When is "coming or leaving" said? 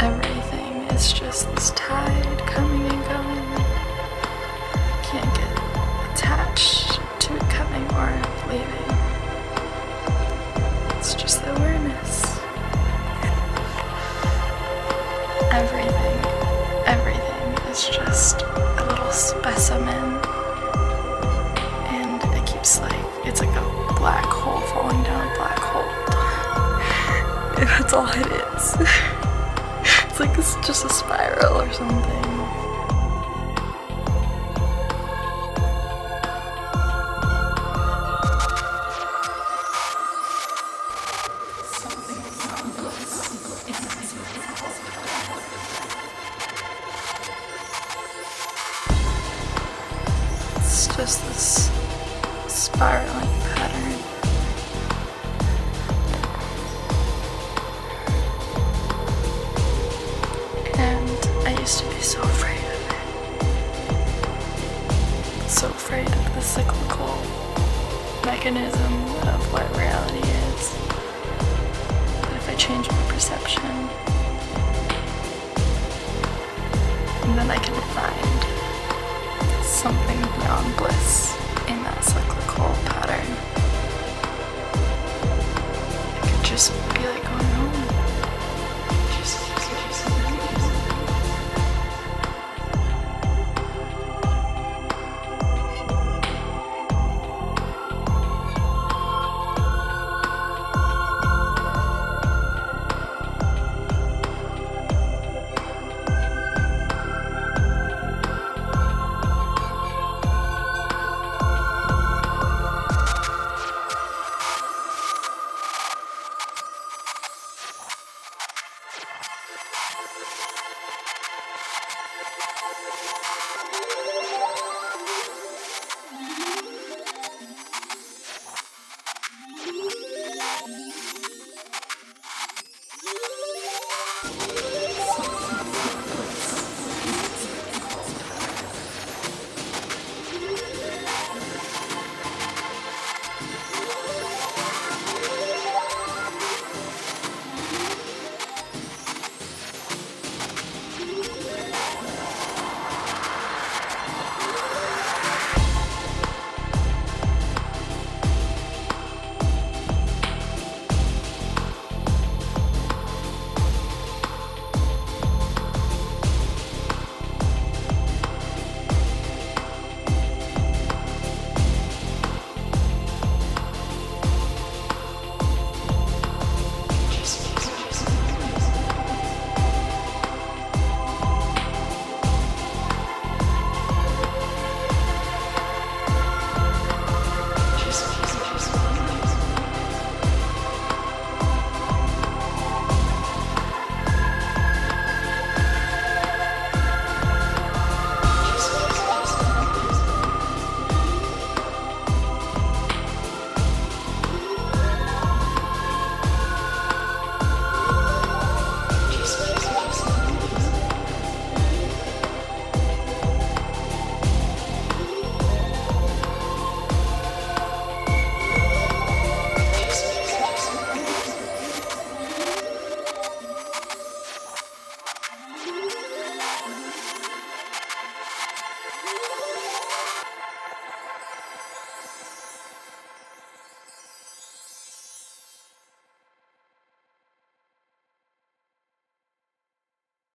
7.50-8.88